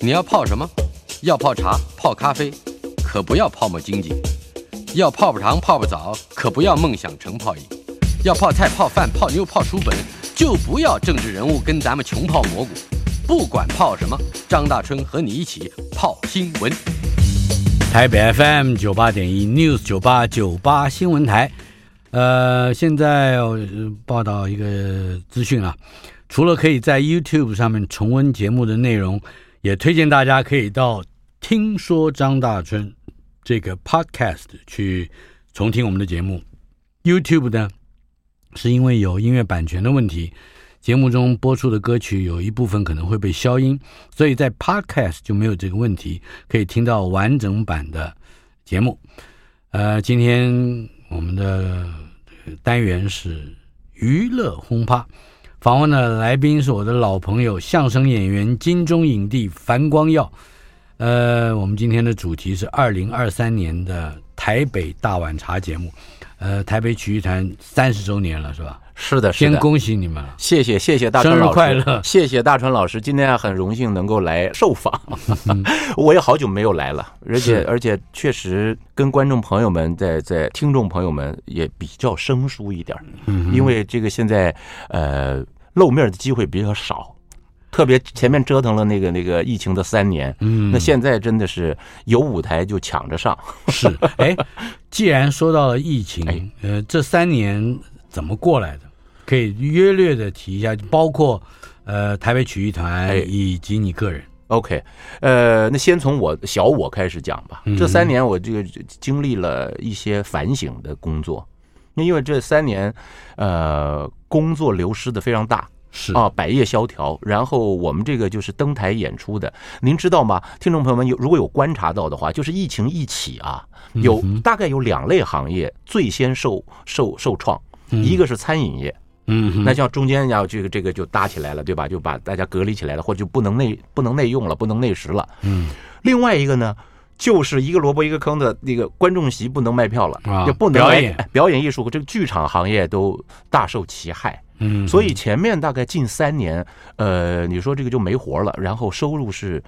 [0.00, 0.68] 你要泡什么？
[1.22, 2.52] 要泡茶、泡咖啡，
[3.02, 4.10] 可不要泡沫经济；
[4.94, 7.62] 要泡泡糖、泡泡澡，可不要梦想成泡影；
[8.22, 9.96] 要泡菜、泡饭、泡妞、泡书本，
[10.36, 12.70] 就不要政治人物跟咱们穷泡蘑菇。
[13.26, 14.16] 不管泡什么，
[14.48, 16.72] 张大春和你一起泡新闻。
[17.90, 21.50] 台北 FM 九八点一 News 九八九八新闻台，
[22.12, 23.36] 呃，现在
[24.06, 25.74] 报道一个资讯啊，
[26.28, 29.20] 除了可以在 YouTube 上面重温节目的内容。
[29.60, 31.02] 也推荐大家可以到
[31.40, 32.94] 听说张大春
[33.42, 35.10] 这个 podcast 去
[35.52, 36.42] 重听我们的节目。
[37.02, 37.68] YouTube 呢，
[38.54, 40.32] 是因为有音乐版权的问题，
[40.80, 43.78] 节目中播出的歌曲有一部分可能会被消音，
[44.14, 48.16] 所以在 podcast 就没有这个问题，可以听到完整版的
[48.64, 48.98] 节目。
[49.70, 51.88] 呃，今天我们的
[52.62, 53.54] 单元是
[53.94, 55.06] 娱乐轰趴。
[55.60, 60.30] 访问的来宾是我的老朋友，相声演员、金钟影帝樊光耀。
[60.98, 65.92] 呃，我们今天的主题是二零二三年的台北大碗茶节目。
[66.38, 68.80] 呃，台北曲艺团三十周年了，是吧？
[68.94, 69.50] 是的，是的。
[69.52, 72.00] 先恭喜你们了，谢谢谢谢大川老师，生日快乐！
[72.02, 75.00] 谢谢大川老师，今天很荣幸能够来受访。
[75.96, 84.54] 我也好久没有来了，而且而且确实跟观众朋友们在在听众朋友们也比较生疏一点，嗯，因为这个现在
[84.88, 87.14] 呃露面的机会比较少。
[87.78, 93.38] 特别前面折腾了那个那个疫情的三年，嗯，那现在真的是有舞台就抢着上。
[93.70, 94.36] 是，哎，
[94.90, 98.80] 既然说到了疫情，呃，这三年怎么过来的？
[99.24, 101.40] 可以约略的提一下，包括
[101.84, 104.20] 呃台北曲艺团以及你个人。
[104.48, 104.82] OK，
[105.20, 107.62] 呃，那先从我小我开始讲吧。
[107.78, 108.60] 这三年我这个
[108.98, 111.48] 经历了一些反省的工作，
[111.94, 112.92] 那因为这三年，
[113.36, 115.68] 呃，工作流失的非常大。
[115.90, 116.12] 是。
[116.12, 120.42] 啊，百业萧条，然后我们这个就是登台演出的，您知道吗？
[120.60, 123.64] 听众朋友们有如果有观察到的话，就是疫情一起啊，
[123.94, 128.94] 有大概有两类行业最先受受受创，一个是餐饮业，
[129.26, 131.88] 嗯，那像中间要这个这个就搭起来了，对吧？
[131.88, 135.70] 就把大家隔离起来了，或者就不能内不能内用了，不能内食了，嗯，
[136.02, 136.74] 另外一个呢，
[137.18, 141.28] 就是一个萝卜一个坑的那个观众席不能卖票了，啊，就不能表演。
[141.32, 144.40] 表演艺术，这个剧场行业都大受其害。
[144.60, 146.64] 嗯，所以前面大概近三年，
[146.96, 149.62] 呃，你说这个就没活了，然后收入是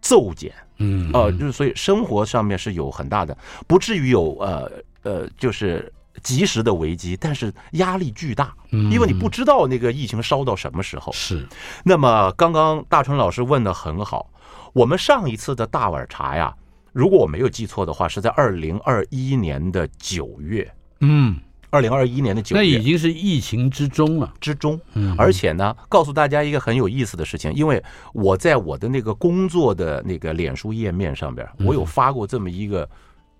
[0.00, 3.36] 骤减，嗯，呃，就是所以生活上面是有很大的，
[3.66, 4.70] 不至于有呃
[5.02, 5.92] 呃，就是
[6.22, 11.12] 及时的危机，但是压力巨大，嗯，因为你不知道那个疫情烧到什么时候。
[11.12, 11.46] 是，
[11.84, 14.30] 那么刚刚大春老师问的很好，
[14.72, 16.54] 我们上一次的大碗茶呀，
[16.92, 21.36] 如果我没有记错的话，是在二零二一年的九月，嗯。
[21.70, 24.78] 二零二一年的九月，那已经是疫情之中了，之中。
[24.92, 27.82] 嗯，而且呢，告诉大家一个很有意思的事情，因为
[28.12, 32.86] 我在我的那个工作的那个脸书页面上边，我有发过这么一个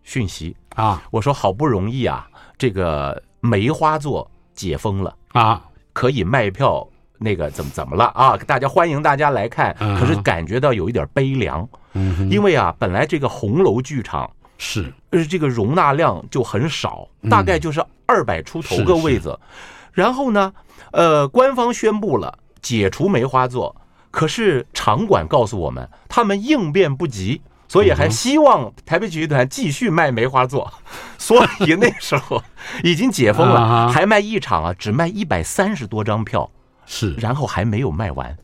[0.02, 0.56] 讯息。
[0.76, 2.26] 啊，我说好不容易啊，
[2.56, 5.14] 这个梅花座解封了。
[5.32, 6.88] 啊，可以卖票，
[7.22, 8.36] 那个怎么怎么了啊？
[8.46, 14.30] 大家欢迎大家来看，可是感觉到有一点悲凉，嗯，因为啊，本来这个红楼剧场。
[14.64, 19.36] 是，呃，这个容纳量就很少，大概就是二百出头个位子。
[19.42, 19.48] 嗯、
[19.92, 20.52] 然后呢，
[20.92, 23.74] 呃，官方宣布了解除梅花座，
[24.12, 30.72] 可是场馆告诉我们，他们应变不及，所以还希望台北曲艺团继续卖梅花座。
[31.18, 32.40] 所以那时候
[32.84, 36.48] 已经解封了，还卖一场啊，只卖一百三十多张票，
[36.86, 38.36] 是，然后还没有卖完，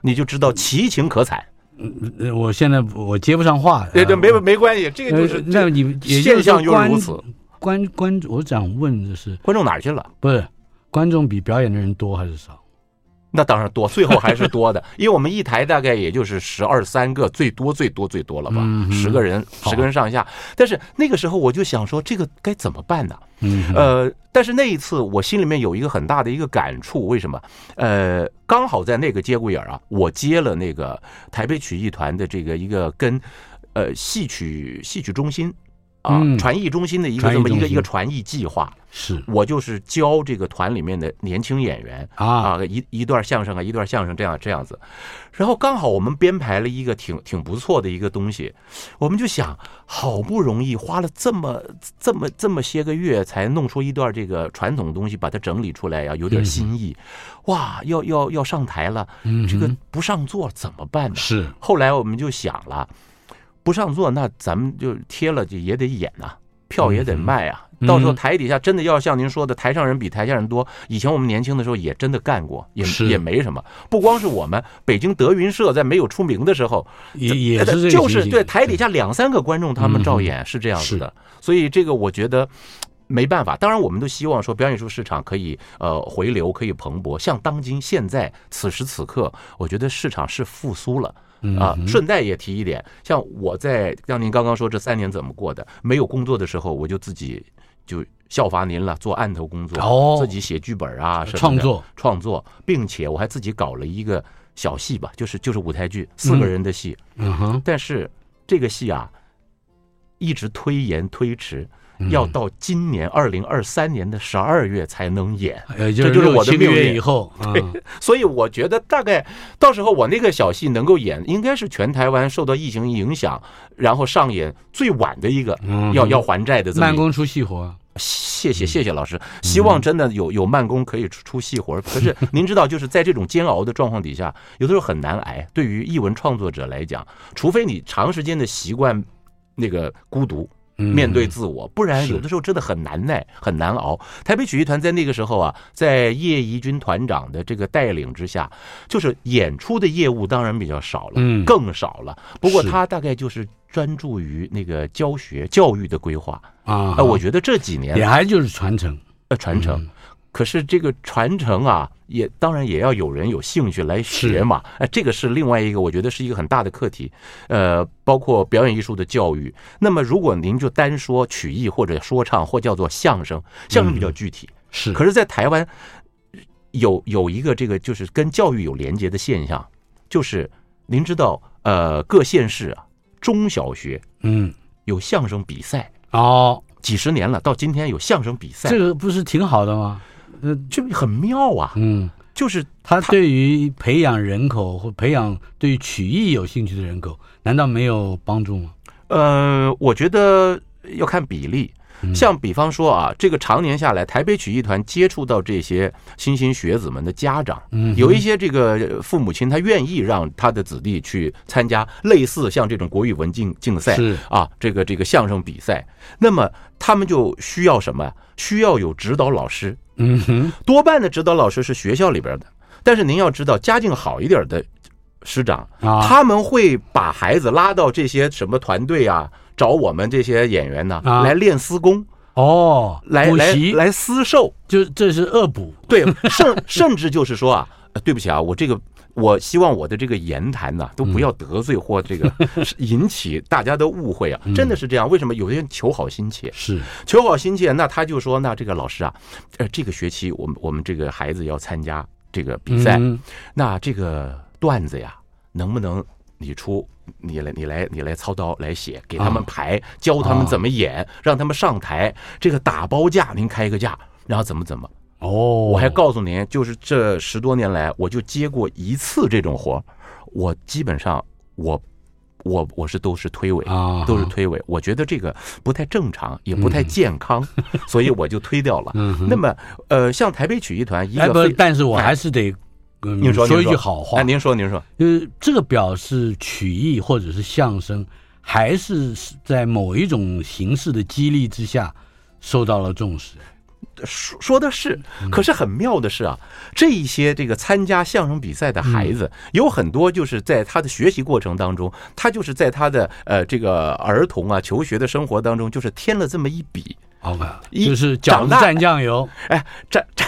[0.00, 1.44] 你就知道其情可惨。
[1.76, 3.86] 嗯，我现在我接不上话。
[3.92, 7.18] 对对，没没关系，这个就是那你现象就如此。
[7.58, 10.06] 观观，我想问的是，观众哪儿去了？
[10.20, 10.46] 不是，
[10.90, 12.60] 观众比表演的人多还是少？
[13.36, 20.24] 那当然多，最后还是多的， 因为我们一台大概也就是十二三个，最多最多最多了吧，十个人，十个人上下。
[20.54, 23.18] 但是那个时候我就想说，这个该怎么办呢？
[23.74, 27.42] 呃，但是那一次我心里面有一个很大的一个感触，为什么？
[27.74, 33.20] 呃，刚好在那个节骨眼儿啊，我接了那个台北曲艺团的这个一个跟
[33.72, 35.52] 呃戏曲戏曲中心。
[36.04, 39.24] 啊，传艺中心的一个这么一个一个传艺计划，是。
[39.26, 44.78] 我就是教这个团里面的年轻演员啊，啊一一段相声啊，一段相声这样这样子，
[45.32, 48.52] 然后刚好我们编排了一个挺挺不错的一个东西，
[48.98, 51.62] 我们就想，好不容易花了这么
[51.98, 56.94] 这么这么些个月才弄出一段这个传统东西，把它整理出来呀，有点新意，
[57.46, 59.08] 哇，要要要上台了，
[59.48, 61.16] 这个不上座怎么办呢？
[61.16, 62.86] 是，后来我们就想了。
[63.64, 66.34] 不上座，那咱们就贴了，就也得演呐，
[66.68, 67.62] 票也得卖啊。
[67.86, 70.66] 到时候台底下真的要像您说的，台上人比台下人多。
[70.88, 73.62] 以前我们年轻的时候也真的干过，也也没什么。
[73.90, 81.12] 不光是我们，北京德云社在没有出名的时候，也也是就是对台底下两三个观众他们照演是这样子的。
[81.42, 82.48] 所以这个我觉得
[83.06, 83.54] 没办法。
[83.56, 87.18] 当然，我们都希望说表演艺术市场可以呃回流，可以蓬勃。
[87.18, 91.14] 像当今现在此时此刻，我觉得市场是复苏了。
[91.58, 97.44] 啊，顺带也提一点，像我在像您刚刚说这三年怎么过的，没有工作的时候，我就自己
[97.86, 104.24] 就效法您了，做案头工作，哦，自己写剧本啊，创作创作，并且我还自己搞了一个
[104.54, 108.10] 小戏吧，就是就是舞台剧，四个人的戏，嗯哼，但是
[108.46, 109.10] 这个戏啊，
[110.18, 111.68] 一直推延推迟。
[112.10, 116.94] 要到今年二零二三年的十二月才能演，这就是我的命运。
[116.94, 117.62] 以后， 对，
[118.00, 119.24] 所以我觉得大概
[119.58, 123.40] 到时候我那个小戏能够演，应该是全台湾受到疫情影响，
[123.76, 125.58] 然后上演最晚的一个
[125.92, 127.74] 要要还债的这么慢工出细活。
[127.96, 131.80] 谢谢谢谢老师，希望真的有有慢工可以出出细活。
[131.82, 135.46] 可是您知道，就是在这种煎熬的状况底下，有的时候很难挨。
[135.54, 137.06] 对于译文创作者来讲，
[137.36, 139.00] 除非你长时间的习惯
[139.54, 140.48] 那个孤独。
[140.76, 143.98] 面对自我，不然有的时候真的很难耐，很难熬。
[144.24, 148.50] 台北曲艺团在那个时候啊，在叶怡君团长的这个带领之下，
[148.88, 152.16] 就是演出的业务当然比较少了，更少了。
[152.40, 156.96] 不过他大概就是专注于那个教学教育的规划啊。
[157.02, 158.98] 我觉得这几年也还就是传承，
[159.28, 159.86] 呃，传承。
[160.34, 164.60] 可是这个传承啊，也当然也要有人有兴趣来学嘛。
[164.78, 167.08] 哎，这个是另外一个，我觉得是一个很大的课题。
[167.46, 169.54] 呃，包括表演艺术的教育。
[169.78, 174.48] 那么，如果您就单说曲艺或者说唱或叫做相声，相声比较具体。
[174.72, 174.92] 是。
[174.92, 175.64] 可是，在台湾
[176.72, 179.64] 有有一个这个就是跟教育有连接的现象，
[180.10, 180.50] 就是
[180.86, 182.84] 您知道，呃，各县市啊，
[183.20, 184.52] 中小学嗯
[184.86, 190.02] 有相声比赛哦，几十年了，到今天有相声比赛，这个不是挺好的吗？
[190.42, 198.70] 呃，就很妙啊，嗯，就是他对于培养人口或培养对于曲艺有兴趣的人口，难道没有帮助吗？
[199.08, 200.60] 呃，我觉得
[200.96, 201.72] 要看比例，
[202.14, 215.86] 像比方说啊，这个常年下来，台北曲艺团接触到这些新兴学子们的家长，嗯，有一些这个父母亲他愿意让他的子弟去参加类似像这种国语文竞竞赛，是啊，这个这个相声比赛，
[216.18, 218.10] 那么他们就需要什么？
[218.36, 219.76] 需要有指导老师。
[219.96, 222.46] 嗯哼，多半的指导老师是学校里边的，
[222.82, 224.64] 但是您要知道，家境好一点的
[225.22, 232.04] 师长啊，他们会把孩子拉到这些什么团队啊，找我们这些演员呢，来练私功
[232.34, 237.68] 哦，来来来私授，就这是恶补，对，甚 甚至就是说啊，
[238.02, 238.80] 对不起啊，我这个。
[239.14, 242.30] 我希望我的这个言谈呢，都不要得罪或这个
[242.78, 244.40] 引起大家的误会啊！
[244.54, 245.08] 真的是这样。
[245.08, 246.50] 为什么有些人求好心切？
[246.52, 249.14] 是求好心切，那他就说：“那这个老师啊，
[249.58, 253.00] 呃，这个学期我们我们这个孩子要参加这个比赛，
[253.54, 255.14] 那这个段子呀，
[255.52, 256.04] 能不能
[256.38, 256.86] 你出？
[257.20, 262.12] 你来你来你来操刀来写，给他们排，教他们怎么演，让他们上台。
[262.40, 263.96] 这个打包价您开个价，
[264.26, 264.90] 然后怎么怎么。”
[265.24, 269.82] 哦，我还告诉您，就是这十多年来，我就接过一次这种活，
[270.26, 271.80] 我基本上我
[272.44, 274.60] 我我是都是推诿啊，都是推诿。
[274.66, 277.46] 我觉得这个不太正常，也不太健康，
[277.88, 278.92] 所以我就推掉了。
[279.28, 279.56] 那么，
[279.88, 282.54] 呃，像台北曲艺团一个，但是我还是得
[283.00, 284.22] 您说说一句好话。
[284.22, 288.04] 您说您说，就是这个表示曲艺或者是相声，
[288.42, 291.94] 还是在某一种形式的激励之下
[292.40, 293.38] 受到了重视。
[294.04, 294.98] 说说的是，
[295.30, 296.38] 可是很妙的是啊，
[296.74, 306.96] 这一些这个参加相声比赛的孩子，有很多就是在他的学习过程当中，他就是在他的呃这个儿童啊求学的生活当中，就是添了这么一笔。
[307.24, 310.26] 好吧，就是饺子蘸酱油， 哎，蘸蘸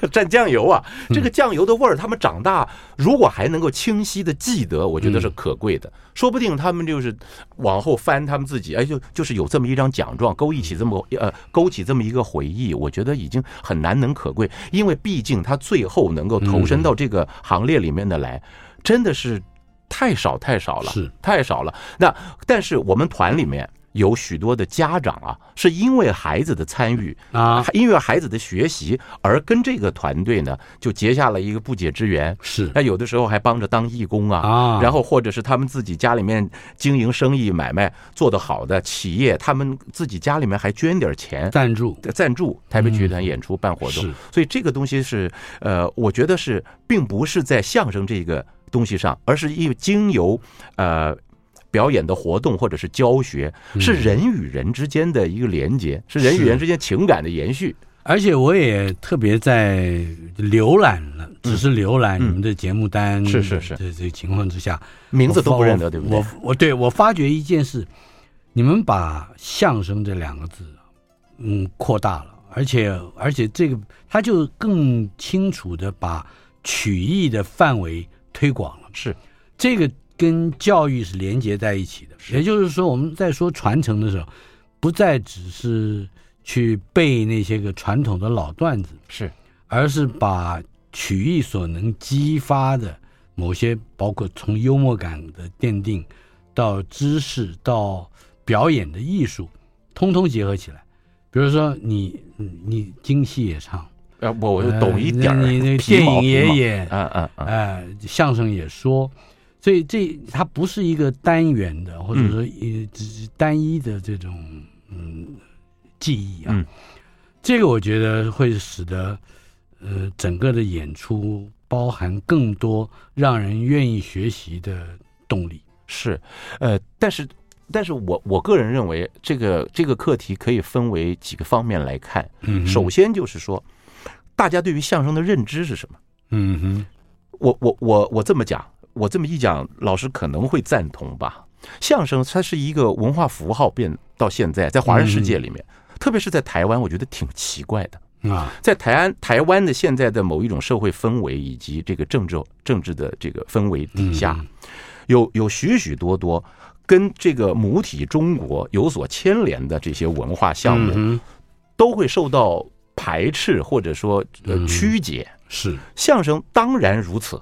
[0.08, 2.66] 蘸酱油啊，这个酱油的味儿，他们长大
[2.96, 5.92] 如果还能够清晰的记得，我觉得是可贵的。
[6.14, 7.14] 说不定他们就是
[7.56, 14.50] 往后翻他们自己，哎，就就是有这么一张奖状，勾一起这么呃勾起这么一个回忆，我觉得已经很难能可贵。
[14.72, 18.40] 因为毕竟他最后能够投身到这个行列里面的来，
[18.82, 19.42] 真的是
[19.90, 21.74] 太少太少了，是太少了。
[21.98, 22.14] 那
[22.46, 23.68] 但是我们团里面。
[23.94, 32.36] 有许多的家长啊，是因为孩子的参与啊，因为孩子的学习而跟这个团队呢，就结下了一个不解之缘。
[32.42, 44.02] 是，那有的时候还帮着当义工啊，啊，然后或者是他们自己家里面经营生意买卖做得好的企业，他们自己家里面还捐点钱赞助，赞助台北剧团演出办活动。
[44.02, 50.38] 是，所以这个东西是呃，我觉得是并不是在相声这个东西上，而是因为经由
[50.74, 51.16] 呃。
[51.74, 57.74] 表演的活动或者是教学，是人与人之间的一个连接，是人与人之间情感的延续。
[58.04, 59.88] 而且我也特别在
[60.38, 66.16] 浏览了，只是浏览你们的节目单，是是是，这这情况之下，名字都不认得，对不对？
[66.16, 67.84] 我我对我发觉一件事，
[68.52, 70.64] 你们把相声这两个字，
[71.38, 73.76] 嗯，扩大了，而且而且这个
[74.08, 76.24] 他就更清楚的把
[76.62, 79.16] 曲艺的范围推广了，是。
[79.56, 79.88] 这个
[80.24, 84.26] 跟教育是连接在一起的，也就是说我们在说传承的时候，
[84.80, 86.08] 不再只是。
[86.46, 89.32] 去背那些个传统的老段子是，
[89.66, 90.62] 而是把
[90.92, 92.94] 曲艺所能激发的
[93.34, 96.04] 某些，包括从幽默感的奠定，
[96.52, 98.06] 到知识到
[98.44, 99.48] 表演的艺术，
[99.94, 100.84] 通通结合起来。
[101.30, 103.88] 比如说你你京戏也唱，
[104.20, 109.10] 呃，我我就懂一点儿，你那电影也演，嗯嗯嗯，哎，相声也说，
[109.64, 115.26] 所以这它不是一个单元的，或者说一只是单一的这种嗯。
[116.00, 116.66] 记忆啊，嗯，
[117.42, 119.18] 这个我觉得会使得，
[119.80, 124.86] 呃，整个的演出包含更多让人愿意学习的
[125.26, 125.62] 动力。
[125.86, 126.20] 是，
[126.60, 127.26] 呃，但是，
[127.72, 132.28] 但是我我个人认为，这个这个课题可以分为几个方面来看。
[132.42, 133.64] 嗯，首先就是说，
[134.36, 135.98] 大家对于相声的认知是什么？
[136.32, 136.86] 嗯哼，
[137.38, 138.62] 我我我我这么讲，
[138.94, 141.44] 我这么一讲，老师可能会赞同吧？
[141.80, 145.64] 相声它是一个文化符号，变到现在在华人世界里面。
[145.68, 148.52] 嗯特别是在台湾，我觉得挺奇怪的啊。
[148.60, 154.38] 在台湾，台湾的现在的某一种社会氛围以及这个政治政治的这个氛围底下，
[155.06, 156.44] 有有许许多多
[156.84, 161.18] 跟这个母体中国有所牵连的这些文化项目，
[161.74, 165.26] 都会受到排斥或者说呃曲解。
[165.48, 167.40] 是相声当然如此，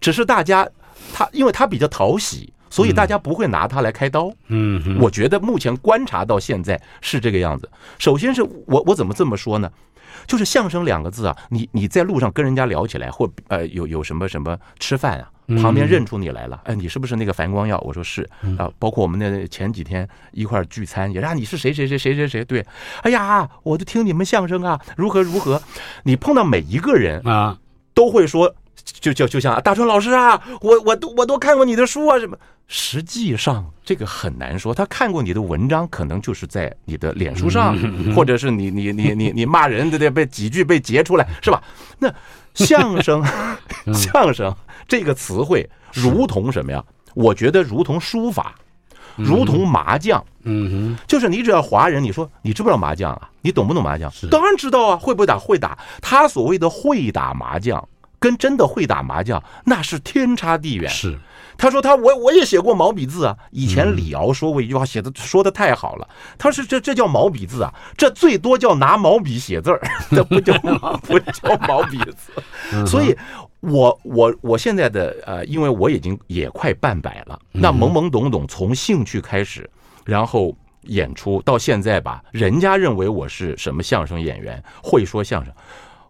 [0.00, 0.68] 只是大家
[1.12, 2.52] 他因为他比较讨喜。
[2.70, 4.32] 所以大家不会拿他来开刀。
[4.48, 7.70] 嗯，我觉得目前观察到现在是这个样子。
[7.98, 9.70] 首先是我我怎么这么说呢？
[10.26, 15.28] 就是相声两个字啊，你你在路上跟人家聊起来，或呃有有什么什么吃饭啊，
[15.60, 17.78] 旁边认出你来了，哎，你是不是那个樊光耀？
[17.80, 18.26] 我说是
[18.56, 18.72] 啊。
[18.78, 22.42] 包括我们那前几天一块聚餐，也让你是谁谁谁谁谁谁？
[22.42, 22.64] 对，
[23.02, 25.60] 哎呀，我就听你们相声啊，如何如何。
[26.04, 27.58] 你碰到每一个人啊，
[27.92, 28.54] 都会说。
[29.00, 32.36] 就就就像大春老师啊，我我都我都看过你的书啊，什么？
[32.68, 34.72] 实际上这个很难说。
[34.72, 37.76] 他看过你的文章，可能就是在你的脸书上，
[38.14, 40.08] 或者是你你你你你骂人，对不对？
[40.08, 41.62] 被几句被截出来，是吧？
[41.98, 42.12] 那
[42.54, 43.22] 相声，
[43.92, 44.54] 相声
[44.88, 46.82] 这个词汇，如同什么呀？
[47.14, 48.54] 我觉得如同书法，
[49.16, 50.24] 如同麻将。
[50.44, 53.28] 嗯哼，就是你只要华人，你说你知不知道麻将啊？
[53.42, 54.10] 你懂不懂麻将？
[54.30, 55.38] 当然知道啊，会不会打？
[55.38, 55.78] 会打。
[56.00, 57.86] 他所谓的会打麻将。
[58.22, 60.88] 跟真的会打麻将那是天差地远。
[60.88, 61.18] 是，
[61.58, 63.36] 他说他我我也写过毛笔字啊。
[63.50, 66.08] 以前李敖说过一句话，写的说的太好了。
[66.38, 70.56] 他说这这叫毛笔字啊，这最多叫拿毛笔写字儿， 这不叫
[71.02, 72.86] 不叫毛笔字。
[72.86, 73.16] 所以，
[73.60, 79.68] 我我我现在的呃，因为我已经也快半百了，那懵懵懂懂从兴趣开始，
[80.04, 85.52] 然后演出到现在吧，人家认为我是什么相声演员，会说相声，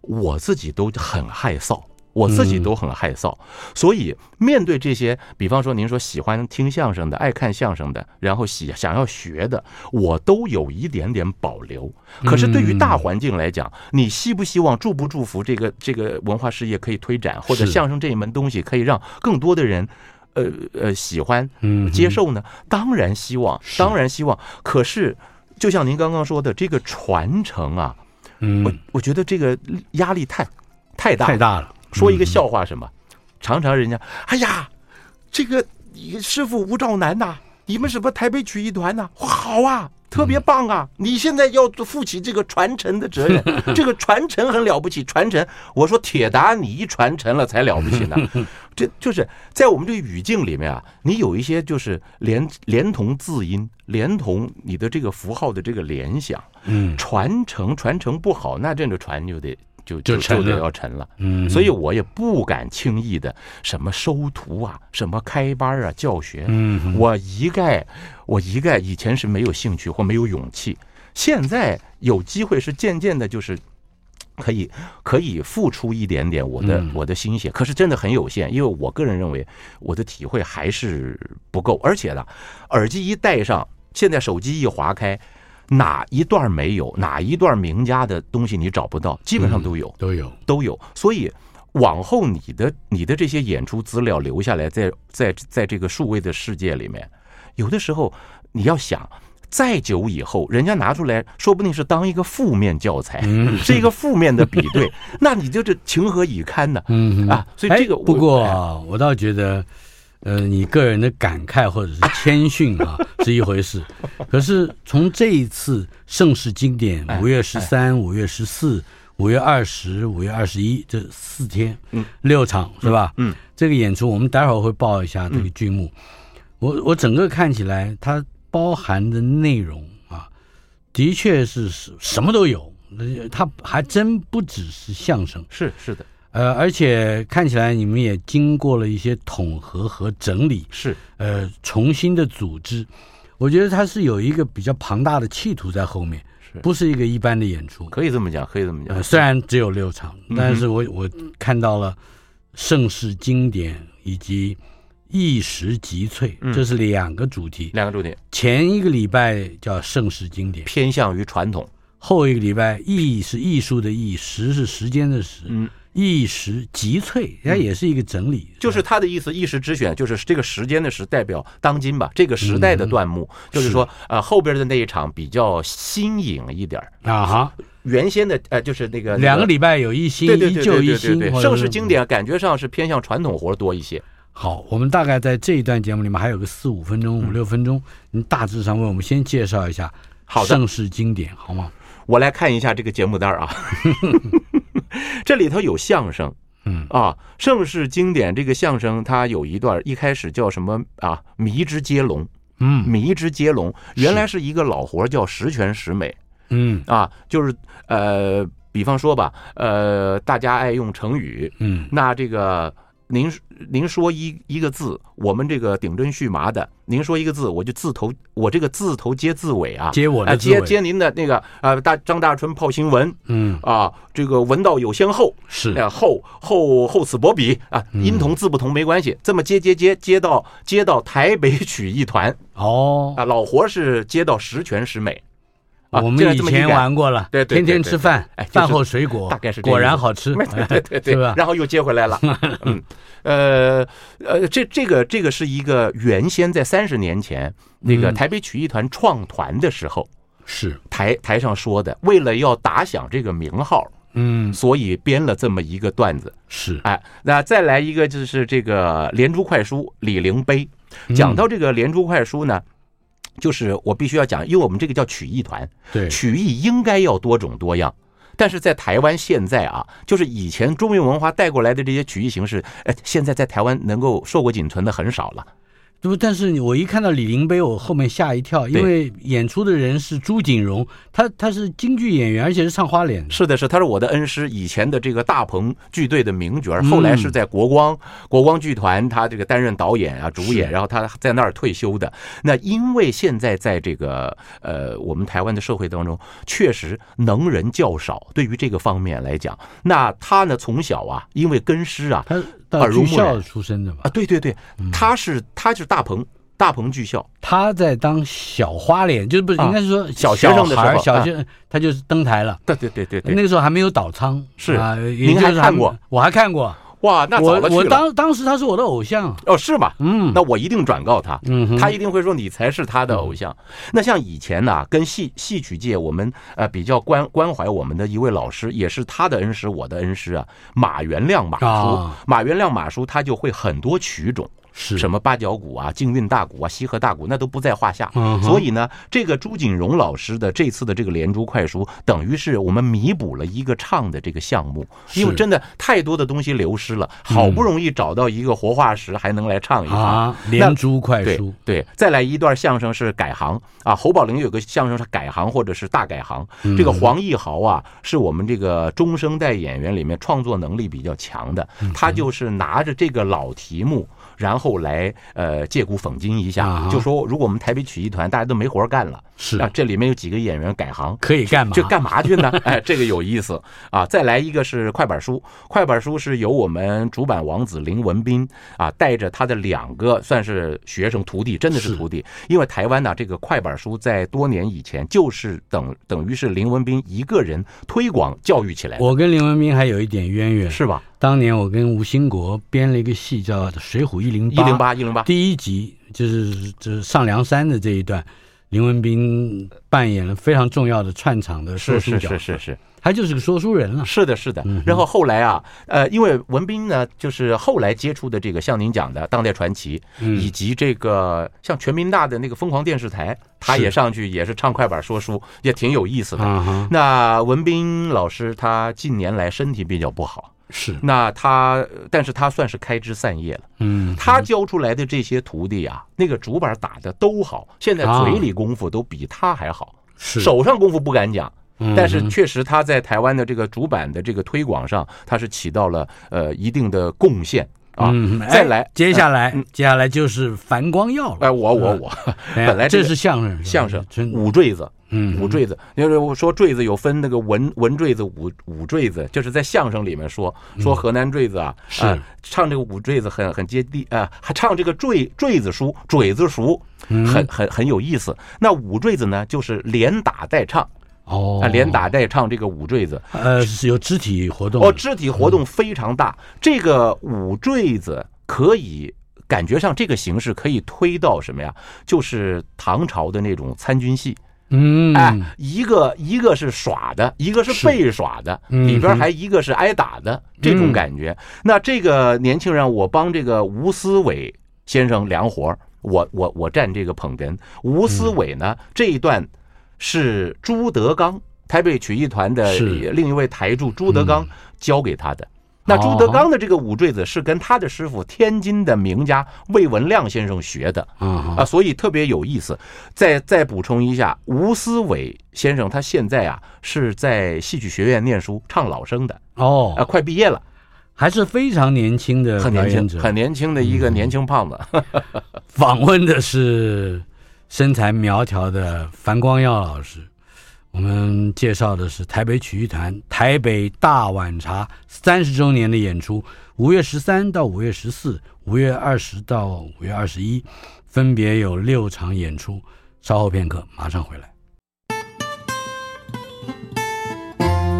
[0.03, 1.83] 我自己都很害臊。
[2.13, 3.37] 我自己都很害臊，
[3.75, 11.93] 所以面对这些，比方说您说喜欢听相声的、爱看相声的，然后喜想要学的，我都有一点点保留。
[12.25, 19.89] 可是对于大环境来讲，你希不希望、祝不祝福这个这个文化事业可以推展，或者相声这一门东西可以让更多的人，
[20.35, 21.49] 呃呃喜欢、
[21.93, 22.45] 接受呢？
[22.69, 24.39] 当然希望，当然希望。
[24.63, 25.17] 可是，
[25.59, 27.97] 就像您刚刚说的，这个传承啊，
[28.41, 29.57] 嗯我我觉得这个
[29.93, 30.47] 压力太
[30.97, 31.72] 太大太大了。
[31.93, 32.89] 说一个笑话，什么？
[33.41, 34.69] 常常人家，哎呀，
[35.31, 35.65] 这个
[36.21, 40.89] 师傅吴兆南呐，你们什么台北曲艺团呐，好啊，特别棒啊！
[40.97, 43.43] 你现在要负起这个传承的责任，
[43.75, 45.45] 这个传承很了不起，传承。
[45.75, 48.17] 我说铁达尼传承了才了不起呢，
[48.77, 59.59] 这就是在我们这个语境里面啊，你有一些就是连连同字音，连同你的这个符号的这个联想，嗯，传承传承不好，那这个传就得。
[59.85, 67.85] 就就就得要沉了，嗯，所以我也不敢轻易的什么收徒啊，什么开班啊，教学，嗯，我一概
[68.27, 70.79] 我一概以前是没有兴趣或没有勇气，
[71.15, 73.59] 现在有机会是渐渐的，就是
[74.37, 74.71] 可以
[75.03, 79.47] 可以付出一点点我的我的心血，可是真的很有限，因为我个人认为
[79.81, 81.19] 我的体会还是
[81.51, 82.25] 不够，而且呢，
[82.71, 85.19] 耳机一戴上，现在手机一划开。
[85.77, 86.95] 哪一段没有？
[86.97, 89.19] 哪一段名家的东西你找不到？
[89.25, 90.79] 基本上都有，嗯、都有，都有。
[90.95, 91.31] 所以
[91.73, 97.09] 往后你的你的这些演出资料留下来在，在在在这个数位的世界里面，
[97.57, 98.13] 有的时候
[98.53, 99.09] 你要想。
[99.53, 103.21] 再久以后，人家拿出来说不定是当一个负面教材，
[103.59, 106.83] 是一个负面的比对，那你就这情何以堪呢？
[106.89, 108.41] 嗯啊，所以这个不过
[108.89, 109.63] 我倒觉得，
[110.23, 113.83] 呃，你个人的感慨或者是谦逊啊 是一回事，
[114.31, 118.83] 可是从这一次盛世经典五月十三、五月十四、
[119.17, 123.13] 五月二十、五月二十一这四天，嗯，六场是吧？
[123.17, 125.91] 嗯，这个演出我们待会儿会报一下这个剧目，
[126.59, 128.25] 我我整个看起来它。
[128.53, 130.29] 包含的内容啊，
[130.93, 132.71] 的确是什么都有，
[133.31, 142.85] 它还真不只是相声，是是的，呃，而且看起来你们也经过了一些统合和整理，是呃重新的组织，
[143.39, 146.23] 我觉得它是有一个比较庞大的企图在后面，
[146.53, 147.85] 是不是一个一般的演出？
[147.87, 148.97] 可以这么讲，可以这么讲。
[148.97, 151.09] 呃，虽然只有六场，但是我我
[151.39, 151.97] 看到了
[152.55, 154.57] 盛世经典以及。
[155.15, 157.71] 一时集萃，这是两个主题。
[157.75, 158.17] 两个主题。
[158.31, 161.63] 前一个礼拜叫盛世经典，偏向于传统；
[161.99, 165.43] 后一个礼拜艺是艺术的艺，时是时间的时。
[165.49, 168.49] 嗯，一时集萃，它也是一个整理。
[168.59, 173.29] 就是他的意思，一时之选，就是这个时间的时代表当今吧，这个时代的段目。
[173.51, 177.53] 就是说，呃，后边的那一场比较新颖一点啊哈。
[177.83, 181.21] 原先的呃，就是那个两个礼拜有一新，一旧一新。
[181.41, 184.01] 盛世经典感觉上是偏向传统活多一些。
[184.31, 187.83] 好，我们大概在这一段节目里面还有个四五分钟、五六分钟，
[188.13, 189.93] 您大致上为我们先介绍一下
[190.25, 191.71] 好盛世经典，好吗？
[192.07, 193.49] 我来看一下这个节目单啊，
[195.25, 196.33] 这里头有相声，
[196.65, 201.21] 嗯啊，盛世经典这个相声它有一段一开始叫什么啊？
[201.37, 202.27] 迷之接龙，
[202.59, 206.15] 嗯，迷之接龙，原来是一个老活叫十全十美，
[206.51, 207.55] 嗯啊，就是
[207.87, 212.75] 呃，比方说吧，呃，大家爱用成语，嗯，那这个。
[213.13, 213.31] 您
[213.71, 235.23] 您说一一个字，我们这个顶针续麻的，您说一个字，我就字头，我这个字头接字尾啊，接我的接接您的那个啊，大张大春炮新闻，嗯啊，这个文道有先后是后后后此薄彼啊，音同字不同没关系，这么接接接接到接到台北曲艺团哦啊，老活是接到十全十美。
[236.01, 240.35] 我们以前玩过了，对对，天天吃饭，饭后水果，大概是果然好吃，
[240.67, 242.19] 对对对，然后又接回来了，
[242.65, 242.83] 嗯，
[243.25, 243.87] 呃
[244.25, 250.09] 呃，这这个这个是一个原先在三十年前那个台北曲艺团创团的时候
[250.47, 250.81] 是。
[250.89, 260.67] 台台上说的，为了要打响这个名号，嗯，所以编了这么一个段子，是，哎，那再来一个就是这个连珠快书李陵碑，
[261.15, 262.63] 讲到这个连珠快书呢。
[263.39, 267.95] 就是我必须要讲，因为我们这个叫曲艺团，对，曲艺应该要多种多样，
[268.37, 275.47] 但是在台湾现在啊，就是以前中原文化带过来的这些曲艺形式，哎，现在在台湾能够硕果仅存的很少了。
[276.03, 283.25] 不，但是我一看到李陵碑，我后面吓一跳，因为演出的人是朱锦荣，他他是京剧演员，而且是唱花脸。
[283.31, 292.13] 是的，是，他是我的恩师，以前的这个大鹏剧队的名角，后来是在国光、嗯、国光剧团，他这个担任导演啊、主演，然后他在那儿退休的。
[292.43, 302.25] 那因为现在在这个呃我们台湾的社会当中，确实能人较少，对于这个方面来讲，那他呢从小啊，因为跟师啊。
[302.27, 302.43] 他
[302.79, 303.99] 耳濡目染出身的嘛？
[304.05, 304.55] 啊，对对对，
[304.93, 306.25] 他是他就是大鹏
[306.57, 312.59] 大鹏剧校，他在当小花脸，就是不是应该是说小学生的时候，小学他就是登台了。
[312.65, 315.99] 对对对对对，那个时候还没有倒仓，是啊，您还看过？
[316.09, 316.75] 我还看过。
[317.03, 317.77] 哇，那早了去了。
[317.77, 319.93] 我当当时他是我的偶像哦，是吗？
[319.99, 323.55] 嗯，那我一定转告他，嗯，他一定会说你才是他的偶像。
[323.93, 334.49] 那像以前呢，跟戏戏曲界我们呃比较关关怀我们的一位老师，也是他的恩师，我的恩师啊，马元亮马叔，马元亮马叔他就会很多曲种。
[334.73, 338.11] 是什么八角鼓啊、京韵大鼓啊、西河大鼓，那都不在话下。
[338.43, 350.35] 所以呢，这个朱锦荣老师的这次的这个连珠快书，等于是我们弥补了一个唱的这个项目，因为真的太多的东西流失了，好不容易找到一个活化石，还能来唱一唱。
[350.51, 353.95] 连珠快书，对，再来一段相声是改行啊。
[353.95, 356.47] 侯宝林有个相声是改行或者是大改行。
[356.77, 364.09] 这个黄义豪啊，是我们这个中生代演员里面创作能力比较强的，他就是拿着这个老题目。
[364.43, 371.73] 然后来呃借古讽今一下，就说如果我们台北曲艺团大家都没活干了，是啊，这里面有几个演员改行可以干嘛？
[371.73, 372.51] 就干嘛去呢？
[372.67, 374.05] 哎，这个有意思啊！
[374.07, 388.99] 再来一个是快板书，快板书是由我们主板王子林文斌啊带着他的两个算是学生徒弟，真的是徒弟，因为台湾呢这个快板书在多年以前就是等等于是林文斌一个人推广教育起来。
[388.99, 391.01] 我跟林文斌还有一点渊源，是吧？
[391.23, 398.27] 当年我跟吴兴国编了一个戏，叫《水浒一零八》，一零八一零八，第一集就是就是上梁山的这一段，
[398.71, 402.79] 林文斌扮演了非常重要的串场的说书角，是是是是是。
[403.01, 404.65] 他就是个说书人了，是的，是的。
[404.85, 416.89] 然后后来啊，呃，因为文斌呢，就是后来接触的这个像您讲的当代传奇，以及这个像全民大的那个疯狂电视台，他也上去也是唱快板说书，也挺有意思的。
[416.91, 420.99] 那文斌老师他近年来身体比较不好，是。
[421.01, 423.61] 那他，但是他算是开枝散叶了。
[423.79, 431.53] 嗯，他教出来的这些徒弟啊，那个竹板打的都好，现在嘴里功夫都比他还好，是手上功夫不敢讲。
[431.97, 438.13] 但是确实，他在台湾的这个主板的这个推广上，他是起到了呃一定的贡献啊。
[438.51, 441.39] 再来，接下来，接下来就是樊光耀了。
[441.41, 442.13] 哎，我我我，
[442.55, 445.77] 本来这是相声， 相声五坠子，嗯，五坠子。
[445.95, 458.37] 因为我说坠子有分那个文文坠子、武武坠子，就是在相声里面说说河南坠子啊，是唱这个武坠子很很接地啊，还唱这个坠坠子书，坠子熟，很很很有意思。
[458.59, 460.89] 那五坠子呢，就是连打带唱。
[461.33, 466.37] 哦，啊，连打带唱这个舞坠子，呃，是有肢体活动哦，肢体活动非常大。
[466.39, 469.13] 嗯、这个舞坠子可以
[469.49, 471.75] 感觉上这个形式可以推到什么呀？
[472.05, 474.37] 就是唐朝的那种参军戏，
[474.69, 481.35] 嗯，哎，一个一个是耍的，一个是被耍的，嗯、里边还一个是挨打的、嗯、这种感觉。
[481.65, 487.57] 那这个年轻人，我帮这个吴思伟先生量活，我我我站这个捧哏。
[487.83, 489.43] 吴思伟呢，嗯、这一段。
[490.05, 492.77] 是朱德刚，台北曲艺团的
[493.13, 494.45] 另一位台柱朱德刚
[494.81, 495.47] 教给他的。
[495.85, 502.77] 那朱德刚的这个五坠子是跟他的师傅天津的名家魏文亮先生学的啊，所以特别有意思。
[503.15, 510.61] 再再补充一下，吴思伟先生他现在啊是在戏曲学院念书，唱老生的哦，啊，快毕业了，
[511.15, 514.77] 还是非常年轻的，很年轻，很年轻的一个年轻胖子。
[515.69, 517.23] 访问的是。
[517.73, 520.21] 身材苗条的樊光耀老师，
[520.91, 526.45] 我们介绍的是台北曲艺团台北大碗茶三十周年的演出，
[526.77, 530.63] 五月十三到五月十四，五月二十到五月二十一，
[531.07, 532.79] 分别有六场演出。
[533.23, 534.53] 稍后片刻，马上回来。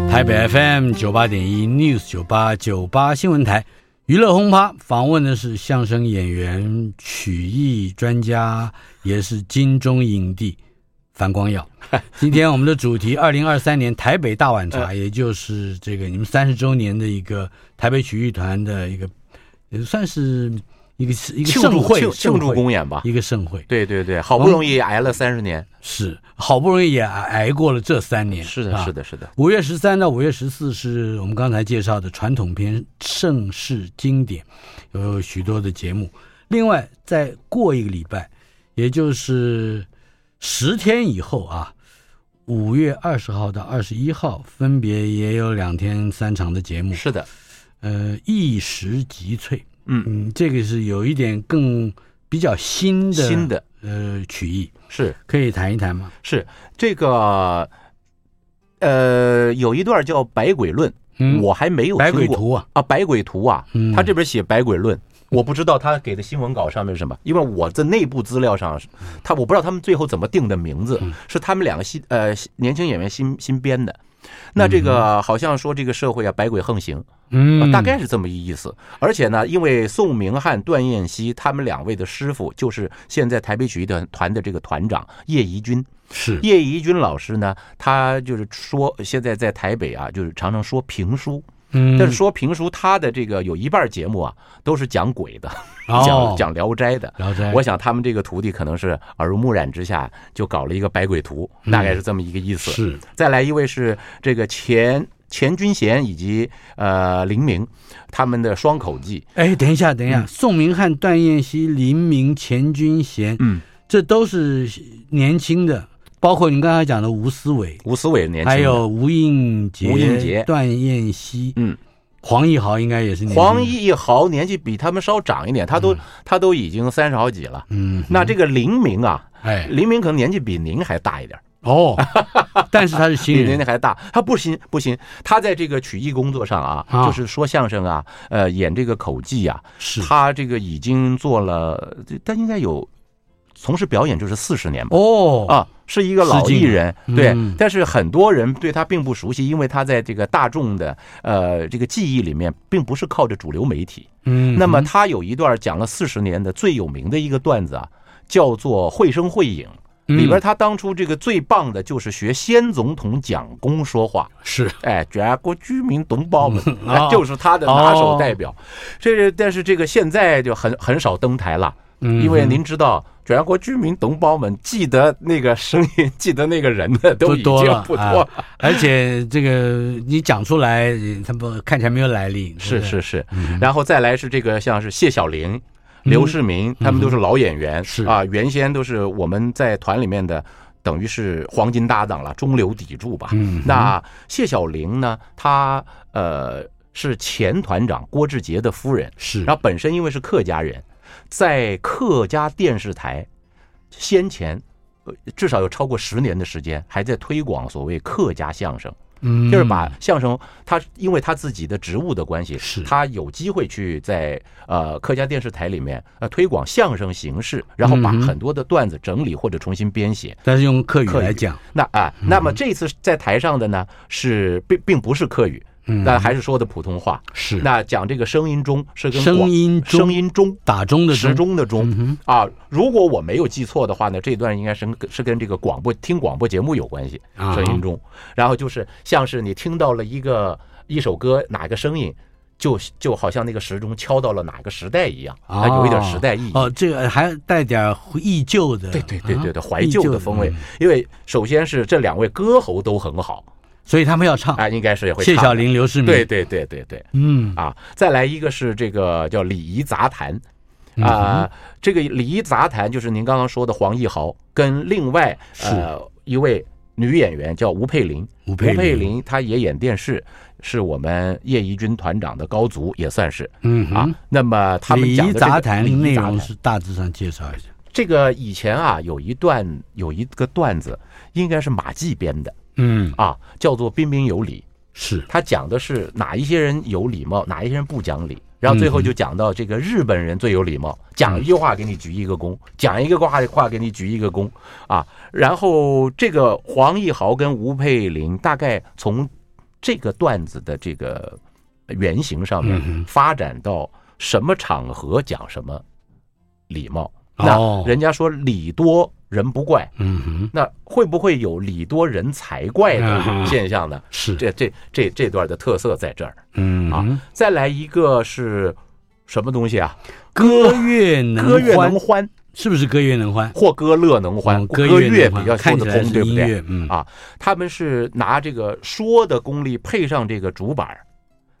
[0.07, 3.65] 台北 FM 九八点一 News 九八九八新闻台。
[4.13, 8.71] 娱乐轰趴访问的是相声演员、曲艺专家，
[9.01, 10.55] 也是金钟影帝
[11.15, 11.67] 樊光耀。
[12.19, 19.09] 今天我们的主题：二零二三年台北大碗茶，也就是这个你们三十周年的一个台北曲艺团的一个，
[19.69, 20.53] 也算是
[20.97, 23.63] 一个一个盛会庆祝公演吧，一个盛会。
[23.67, 25.65] 对对对，好不容易挨了三十年。
[25.81, 28.43] 是，好不容易也挨过了这三年。
[28.43, 29.29] 是的，是的，是的。
[29.35, 34.45] 五月十三到五月十四是我们刚才介绍的传统片盛世经典，
[34.91, 36.09] 有许多的节目。
[36.49, 38.29] 另外，再过一个礼拜，
[38.75, 39.85] 也就是
[40.39, 41.73] 十天以后啊，
[42.45, 46.93] 五月二十号到二十一号，分别也有两天三场的节目。
[46.93, 47.27] 是的，
[47.81, 50.03] 呃，一时集萃，嗯。
[50.07, 51.91] 嗯，这个是有一点更
[52.29, 53.63] 比较新的新的。
[53.81, 54.71] 呃，曲艺。
[54.87, 55.15] 是。
[55.25, 56.11] 可以谈一谈吗？
[56.21, 56.45] 是。
[56.77, 57.69] 这个，
[58.79, 62.05] 呃，有一段叫《百鬼论》，嗯，我还没有听过。
[62.05, 63.65] 百鬼图啊，啊，《百鬼图》啊，
[63.95, 64.95] 他这边写《百鬼论》，
[65.29, 68.79] 我不知道他给的新闻稿上面是什么，因为我在内部资料上，
[69.23, 73.93] 他我不知道他们最后怎么定的名字，是他们两个新呃年轻演员新新编的。
[74.53, 78.73] 那这个好像说这个社会啊，百鬼横行，嗯，大概是这么一意思。
[78.99, 91.43] 而且呢，因为宋明翰、段彦希他们两位的师傅，就是现在台北曲艺团团的这个团长叶怡君，是叶怡君老师呢，他就是说现在在台北啊，就是常常说评书。
[91.75, 94.31] 嗯，但是说评书，他的这个有一半节目啊，
[94.63, 95.49] 都是讲鬼的，
[96.05, 97.11] 讲讲聊斋的。
[97.17, 102.69] 聊斋，我想他们这个徒弟可能是耳濡目染之下，就搞了一个百鬼图，大概是这么一个意思。
[102.69, 107.65] 是，再来一位是这个钱钱君贤以及呃林明，
[108.11, 109.25] 他们的双口技。
[109.33, 114.69] 哎，等一下，等一下，宋明翰、段燕西、林明、钱君贤，嗯，这都是
[115.09, 115.87] 年轻的。
[116.19, 121.75] 包括你刚才讲的吴思伟，吴思伟年轻，还有吴应杰、吴应杰、段燕西，嗯，
[122.21, 123.43] 黄义豪应该也是年轻。
[123.43, 127.65] 黄义豪年纪比他们稍长一点，他都、嗯、他都已经三十好几了。
[127.69, 131.39] 嗯，那这个林明啊，哎，林明可能年纪比您还大一点。
[131.63, 131.95] 哦，
[132.69, 137.05] 但是他是新人，年龄还大，他不新不新，他在这个曲艺工作上啊，啊。
[137.05, 140.01] 就是说相声啊，呃，演这个口技啊，是。
[140.01, 142.87] 他这个已经做了，但应该有
[143.55, 144.97] 从事表演就是四十年吧。
[144.97, 145.45] 哦。
[145.47, 145.67] 啊。
[145.85, 154.07] 是一个老艺人，对，嗯、但是很多人对他并不熟悉，因为他在这个大众的呃这个记忆里面，并不是靠着主流媒体。
[154.23, 157.85] 嗯，那么他有一段讲了四十年的最有名的一个段子啊，
[158.29, 159.67] 叫做《绘声绘影》，
[160.17, 166.63] 里边他当初这个最棒的就是学先总统蒋公说话，是，哎，全国居民同胞们，
[167.11, 168.55] 就是他的拿手代表。
[168.99, 171.73] 这个但是这个现在就很很少登台了。
[172.21, 178.03] 因为您知道，全国居民同胞们记得那个声音、记得那个人的都已经不多。
[178.03, 179.49] 了，啊、而且这个
[180.05, 180.93] 你讲出来，
[181.25, 182.53] 他不看起来没有来历。
[182.59, 183.25] 是是是，
[183.61, 185.61] 然后再来是这个，像是谢晓玲、
[186.03, 190.43] 刘世民，他们都是老演员，是啊，原先都是我们在团里面的，
[190.81, 193.29] 等于是黄金搭档了，中流砥柱吧。
[193.65, 196.63] 那谢晓玲呢，她呃
[196.93, 200.83] 是前团长郭志杰的夫人，是，然后本身因为是客家人。
[201.29, 203.25] 在客家电视台，
[203.91, 204.59] 先前，
[205.35, 212.83] 至少有超过十年的时间，还在推广所谓客家相声，嗯，就是把相声，他因为他自己的职务的关系，是。
[212.83, 225.63] 他有机会去在呃客家电视台里面呃推广相声形式，然后把很多的段子整理或者重新编写，但是用客语来讲，那啊，那么这次在台上的呢是并并不是客语。
[225.85, 227.57] 嗯，但还是说的普通话是。
[227.57, 232.47] 那讲这个声音钟是跟声音中声音钟打钟的时钟的钟啊。
[232.69, 237.21] 如果我没有记错的话呢，这段应该是是跟这个广播听广播节目有关系。
[237.37, 237.99] 声音钟，
[238.35, 242.13] 然后就是像是你听到了一个一首歌哪个声音，
[242.57, 246.51] 就就好像那个时钟敲到了哪个时代一样，它有一点时代意义。
[246.53, 250.51] 哦，这个还带点忆旧的，对对对对对，怀旧的风味。
[250.79, 253.43] 因为首先是这两位歌喉都很好。
[253.85, 255.35] 所以他们要唱啊，应该是也会唱。
[255.35, 257.53] 谢晓玲、刘世民，对对对对对，嗯。
[257.55, 260.39] 啊，再来一个是这个叫礼仪杂谈。
[261.01, 261.49] 啊，
[261.81, 266.63] 这个礼仪杂谈就是您刚刚说的黄奕豪跟另外呃一位
[266.95, 269.21] 女演员叫吴佩玲，吴佩玲。
[269.25, 270.23] 她也演电视，
[270.61, 273.49] 是我们叶怡军团长的高足，也算是。
[273.63, 274.07] 嗯啊。
[274.29, 277.65] 那么他们讲的杂谈内容是大致上介绍一下。
[277.91, 280.97] 这个以前啊有一段有一个段子，
[281.33, 282.53] 应该是马季编的。
[282.75, 283.13] 嗯。
[283.17, 285.23] 啊，叫做彬彬有礼，是。
[285.27, 294.49] 他讲的是哪一些人有礼貌，哪一些人不讲理，然后最后就讲到这个日本人最有礼貌，讲一句话给你鞠一个躬，讲一个话话给你鞠一个躬
[294.87, 295.05] 啊。
[295.31, 299.27] 然后这个黄义豪跟吴佩玲大概从
[299.81, 301.37] 这个段子的这个
[301.87, 305.83] 原型上面发展到什么场合讲什么
[306.67, 313.99] 礼貌，那人家说礼多人不怪，嗯哼，那会不会有礼多人才怪的现象呢？
[314.11, 318.73] 是这这这这段的特色在这儿，嗯啊，再来一个是
[319.25, 319.97] 什么东西啊？
[320.31, 323.51] 歌乐能歌乐能欢，是不是歌乐能欢？
[323.55, 324.65] 或歌乐能欢？
[324.67, 326.63] 歌乐比较说得通，对不对？
[326.67, 327.05] 嗯啊，
[327.39, 330.95] 他们是拿这个说的功力配上这个主板。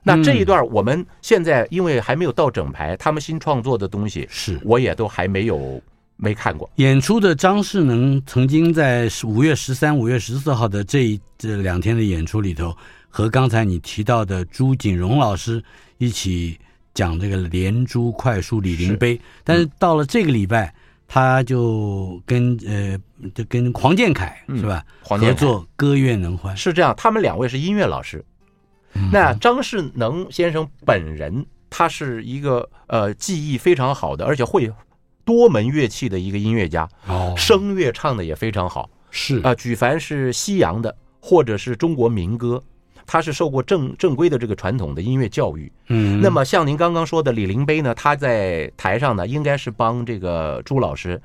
[0.05, 5.81] 那这一段我们现在因为还没有到整排，他们新创作的东西是我也都还没有。
[6.15, 12.75] 没看过演出的张世能曾经在五月十三、五月十四号的这这两天的演出里头，
[13.09, 15.61] 和刚才你提到的朱景荣老师
[15.97, 16.57] 一起
[16.93, 19.19] 讲这个连珠快书李陵碑。
[19.43, 20.73] 但是到了这个礼拜，
[21.07, 22.97] 他就跟呃，
[23.33, 24.85] 就跟黄建凯是吧？
[25.01, 26.93] 合作歌乐能欢是这样。
[26.95, 28.23] 他们两位是音乐老师。
[29.11, 34.71] 那张世能先生本人，他是一个呃技艺非常好的，而且会。
[35.25, 39.39] 多门乐器的一个音乐家，哦，声乐唱的也非常好，是。
[39.41, 42.61] 啊，举凡是西洋的或者是中国民歌，
[43.05, 45.71] 他是受过正正规的这个传统的音乐教育。
[45.87, 51.21] 嗯，那么像您刚刚说的李林碑呢，他在台上呢，应该是帮这个朱老师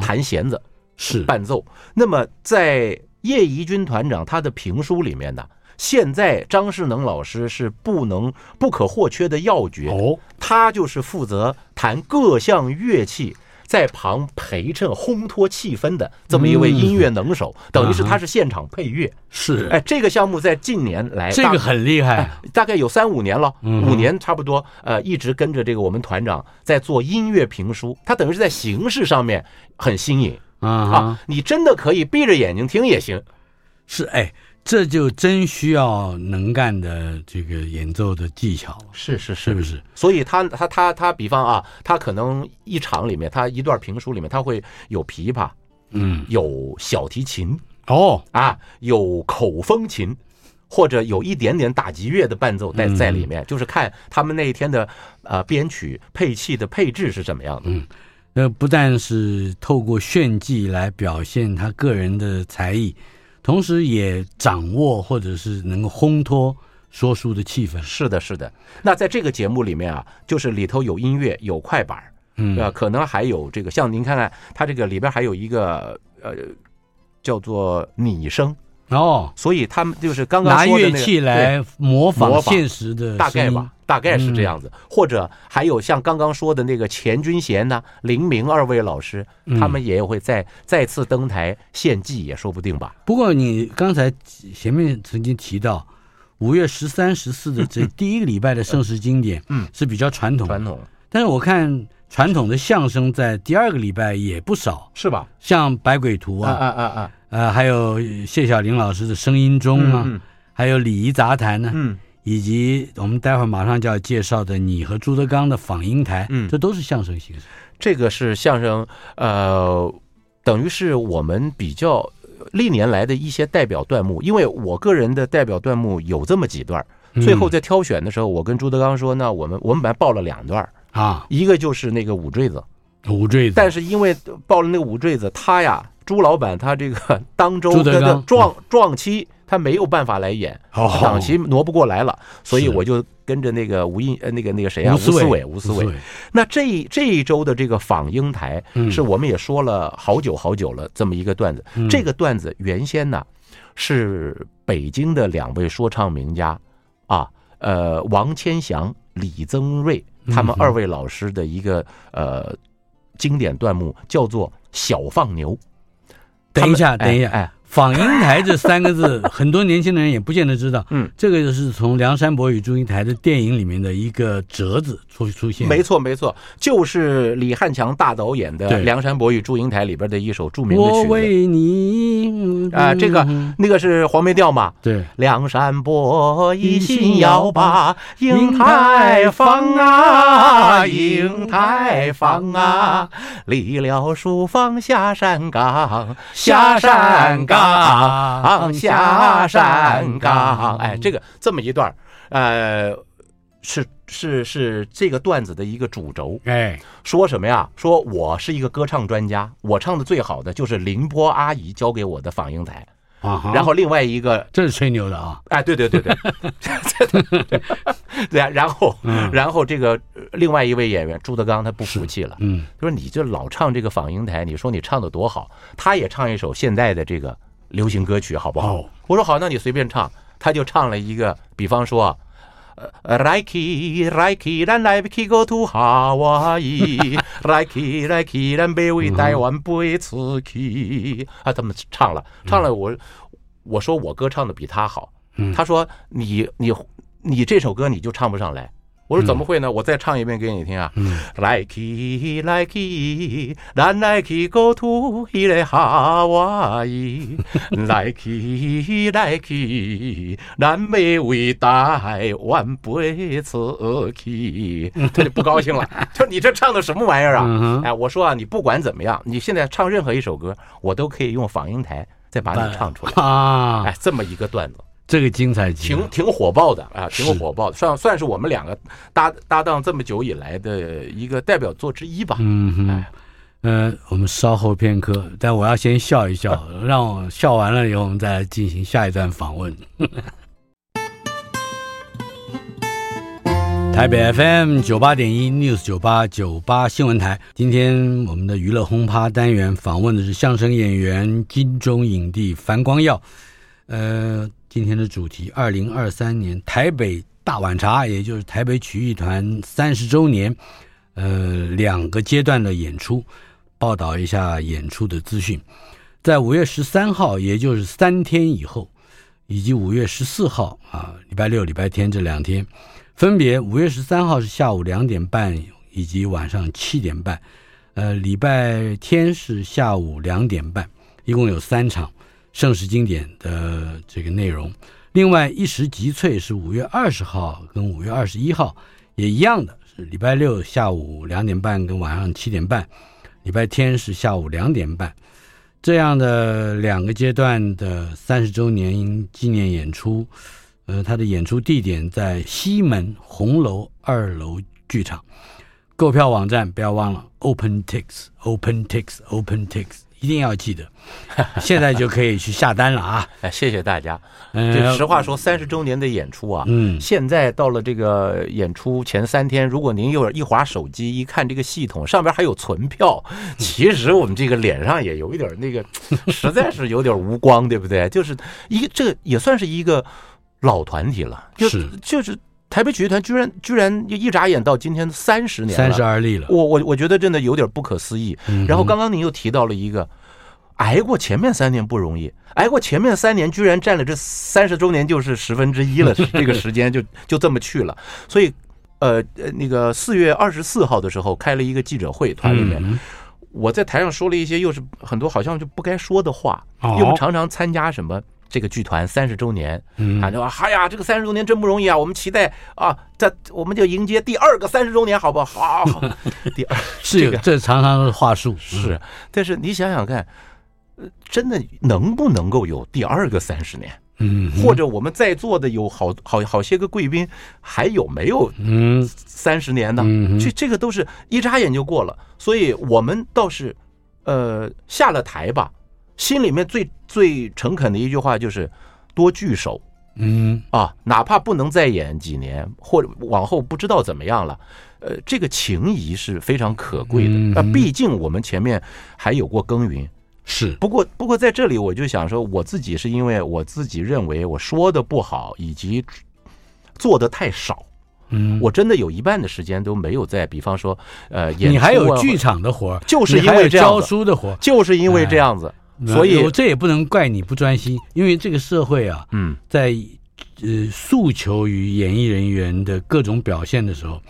[0.00, 0.60] 弹弦子，
[0.96, 1.22] 是。
[1.24, 1.64] 伴奏。
[1.94, 5.44] 那么在叶怡军团长他的评书里面呢，
[5.76, 19.10] 现在张世能老师是不能不可或缺的要角哦，他就是负责弹各项乐器，在旁陪衬烘托气氛的这么一位音乐能手，等于是他是现场配乐。
[19.30, 29.44] 是，哎，这个项目在近年来这个很厉害，大概有三五年了，五年差不多，呃，一直跟着这个我们团长在做音乐评书，他等于是在形式上面
[29.76, 30.38] 很新颖。
[30.60, 33.20] 啊，你真的可以闭着眼睛听也行，
[33.86, 34.32] 是哎。
[34.64, 39.82] 这就真需要能干的这个演奏的技巧，是是是，是不是？
[39.94, 45.50] 所以他他他他，比方啊，他可能一场里面，他一段评书里面，他会有琵琶，
[45.90, 48.22] 嗯，有小提琴，哦。
[48.30, 50.16] 啊，有口风琴，
[50.68, 54.88] 或者有一点点打击乐的伴奏在在里面，就是看他们那一天的
[55.24, 57.62] 呃编曲配器的配置是怎么样的。
[57.64, 57.84] 嗯，
[58.32, 62.94] 那，不但是透过炫技来表现他个人的才艺，
[63.42, 66.56] 同时也掌握或者是能够烘托
[66.90, 67.80] 说书的气氛。
[67.82, 68.52] 是的，是的。
[68.82, 72.02] 那在这个节目里面啊，就是里头有音乐，有快板，
[72.36, 76.34] 嗯，呃，可能还有这个，像您看看，它这个里边还有一个呃，
[77.22, 78.54] 叫做拟声。
[78.90, 84.70] 哦，所以他们就是刚刚拿乐器来模仿现实的，大概吧，大概是这样子。
[84.72, 89.26] 嗯、或者还有像刚刚说的那个钱君贤呐、林明二位老师，
[89.60, 92.94] 他们也会再再次登台献技，也说不定吧。
[93.04, 94.10] 不过你刚才
[94.54, 95.86] 前面曾经提到
[96.38, 100.80] 五月十三、十四的这第一个礼拜的盛世经典，嗯，是比较传统传统。
[101.10, 105.26] 但是我看传统的相声在第二个礼拜也不少，是吧？
[105.38, 107.10] 像百鬼图啊，啊啊啊。
[107.28, 110.20] 呃，还有谢小玲老师的声音中啊，
[110.54, 117.42] 还有礼仪杂谈呢，嗯，以及我们待会儿马上就要介绍的你和朱德刚的访英台，嗯，这都是相声形式。
[117.78, 119.92] 这个是相声，呃，
[120.44, 122.08] 等于是我们比较
[122.52, 132.62] 历年来的一些代表段目，因为我个人的代表段目有这么几段，最后在挑选的时候，我跟朱德刚说，那我们我们本来报了两段啊，一个就是那个五坠子，
[133.08, 135.84] 五坠子，但是因为报了那个五坠子，他呀。
[136.04, 145.94] 朱老板他这个当周的撞撞期，他没有办法来演，档期挪不过来了，所以我就跟着那个吴印呃那个那个谁啊吴思伟吴思伟。
[146.32, 151.62] 那这这一周的这个访英台，是我们也说了好久好久了这么一个段子。
[151.90, 153.22] 这个段子原先呢
[153.74, 154.34] 是
[154.64, 156.58] 北京的两位说唱名家
[157.06, 162.56] 啊，呃王千祥、李增瑞他们二位老师的一个呃
[163.18, 165.54] 经典段目，叫做小放牛。
[166.54, 170.84] 等一下，等一下，哎，访英台这三个字，很多年轻人也不见得知道。
[170.90, 175.66] 嗯，这个就是从《梁山伯与祝英台》的电影里面的一个折子出出现。
[175.66, 180.98] 没错，没错，就是李汉强大导演的《梁山伯与祝英台》里边的一首著名的曲子。
[180.98, 184.70] 我为你啊，这个那个是黄梅调嘛？
[184.82, 193.08] 对，梁山伯一心要把英台放啊，英台放啊，
[193.46, 196.14] 离了书房下山岗。
[196.34, 197.61] 下山岗，
[198.72, 201.94] 下山岗，哎，这个这么一段，
[202.30, 202.94] 呃，
[203.62, 207.68] 是是是这个段子的一个主轴，哎，说什么呀？
[207.76, 212.86] 说我是一个歌唱专家，我唱的最好的就是凌波阿姨教给我的访英台。
[213.20, 215.40] 啊，然后另外一个这是吹牛的啊！
[215.50, 216.12] 哎，对对对对，
[218.28, 218.98] 对啊， 然后
[219.32, 219.96] 然后这个
[220.32, 227.38] 另外一位演员朱德刚他不服气了，嗯，他说你就老唱这个访英台，你说你唱的多好，他也唱一首现代的这个
[227.72, 228.84] 流行歌曲好不好？
[229.06, 232.16] 我说好，那你随便唱，他就唱了一个，比方说。
[233.02, 241.28] 呃，来去来去，咱来去个土夏威夷，来去来去，咱别为台湾背刺去。
[241.44, 242.96] 啊，他们唱了，唱了我，我
[243.64, 245.12] 我说我歌唱的比他好，
[245.54, 246.72] 他说你你
[247.20, 248.72] 你这首歌你就唱不上来。
[249.12, 249.70] 我说怎么会呢？
[249.70, 250.90] 我再唱一遍给你听啊！
[251.36, 257.36] 来去来去，咱来去个土伊个夏威夷，
[257.86, 264.90] 来去来去，咱要为台湾背出去。
[265.12, 267.82] 他就不高兴了， 说你这唱的什么玩意儿啊？
[267.84, 273.82] 哎，我说啊，你不管怎么样，你现在唱任何一首歌，我都可以用仿音台再把你唱出来啊！
[273.84, 274.78] 哎，这么一个段子。
[275.06, 278.78] 这个精彩，挺挺火爆的啊，挺火爆的，算算是我们两个
[279.12, 282.36] 搭搭档这么久以来的一个代表作之一吧。
[282.38, 283.04] 嗯哼，
[283.62, 289.76] 嗯、呃，我们稍后片刻，但我要先笑一笑， 让我笑完了以后，我们再来进行下一段访问。
[293.92, 303.20] 台北 FM 九八点一 News 九八九八新闻台，今天我们的娱乐轰趴单元访问的是相声演员金钟影帝樊光耀，
[303.88, 304.48] 呃。
[304.72, 310.56] 今天的主题：二零二三年台北大碗茶，也就是台北曲艺团三十周年，
[311.12, 313.22] 呃，两个阶段的演出，
[313.76, 315.60] 报道一下演出的资讯。
[316.22, 318.90] 在五月十三号，也就是三天以后，
[319.46, 322.66] 以及五月十四号啊，礼拜六、礼拜天这两天，
[323.14, 325.54] 分别五月十三号是下午两点半
[325.90, 327.38] 以及晚上七点半，
[327.92, 330.88] 呃，礼拜天是下午两点半，
[331.26, 332.10] 一共有三场。
[332.52, 334.72] 盛世经典的这个内容，
[335.12, 338.76] 另外一时集萃是五月二十号跟五月二十一号
[339.14, 342.86] 也一样的，是礼拜六下午两点半跟晚上七点半，
[343.42, 345.14] 礼拜天是下午两点半，
[345.80, 350.26] 这样的两个阶段的三十周年纪念演出，
[350.86, 355.24] 呃，他的演出地点在西门红楼二楼剧场，
[355.96, 359.86] 购票网站不要忘了 OpenTix，OpenTix，OpenTix，
[360.22, 360.86] 一定要记得，
[361.60, 363.28] 现在就可以去下单了啊！
[363.42, 364.18] 哎，谢谢大家。
[364.52, 373.22] 嗯，这实话说，三十周年的演出啊，嗯，现在到了这个演出前三天，如果您又一划手机，一看这个系统上边还有存票，
[373.58, 375.84] 其实我们这个脸上也有一点那个，
[376.32, 378.08] 实在是有点无光，对不对？
[378.08, 378.36] 就是
[378.68, 380.04] 一个这个也算是一个
[380.60, 382.38] 老团体了，就是就是。
[382.72, 386.46] 台北曲艺团居然居然一眨眼到今天三十年了，三十而立了。
[386.48, 388.34] 我我我觉得真的有点不可思议。
[388.66, 390.08] 然后刚刚您又提到了一个，
[390.76, 397.94] 挨过前面三年不容易，挨过前面三年居然占了这三十周年就是十分之一了， 这个时间就就这么去了。
[398.26, 398.50] 所以，
[399.00, 402.98] 呃呃，那个四月二十四号的时候开了一个记者会，团里面
[403.50, 408.18] 我在台上说了一些又是很多好像就不该说的话，因为我们常常参加什么。
[408.52, 409.82] 这个剧团三十周年，
[410.20, 411.96] 啊，就说，哎呀，这个三十周年真不容易啊！
[411.96, 415.86] 我们期待啊，这我们就迎接第二个三十周年，好不好？
[415.86, 416.02] 好，
[416.54, 419.00] 第二是这个，这常常的话术是，
[419.30, 420.26] 但是你想想看，
[421.24, 423.90] 真的能不能够有第二个三十年？
[424.18, 427.26] 嗯，或者我们在座的有好好好些个贵宾，
[427.62, 430.04] 还有没有嗯三十年呢？
[430.38, 433.74] 这这个都是一眨眼就过了，所以我们倒是
[434.24, 435.72] 呃下了台吧。
[436.16, 438.70] 心里面最最诚恳的一句话就是，
[439.14, 439.80] 多聚首，
[440.16, 444.58] 嗯啊，哪怕不能再演几年，或者往后不知道怎么样了，
[445.00, 447.30] 呃，这个情谊是非常可贵的。
[447.30, 448.80] 那毕竟我们前面
[449.16, 450.08] 还有过耕耘，
[450.44, 450.72] 是。
[450.80, 456.04] 不过不过在这里我就想说，我自己是因为我自己认为我说的不好，以及
[456.96, 457.84] 做的太少。
[458.34, 460.98] 嗯，我真的有一半的时间都没有在，比方说，
[461.28, 465.72] 呃，演你还有剧场的活，就是因为这样教书的活，就是因为这样子。
[466.06, 469.94] 所以，这也不能怪你不专心，因为这个社会啊，嗯，在
[470.62, 474.20] 呃诉求于演艺人员的各种表现的时候，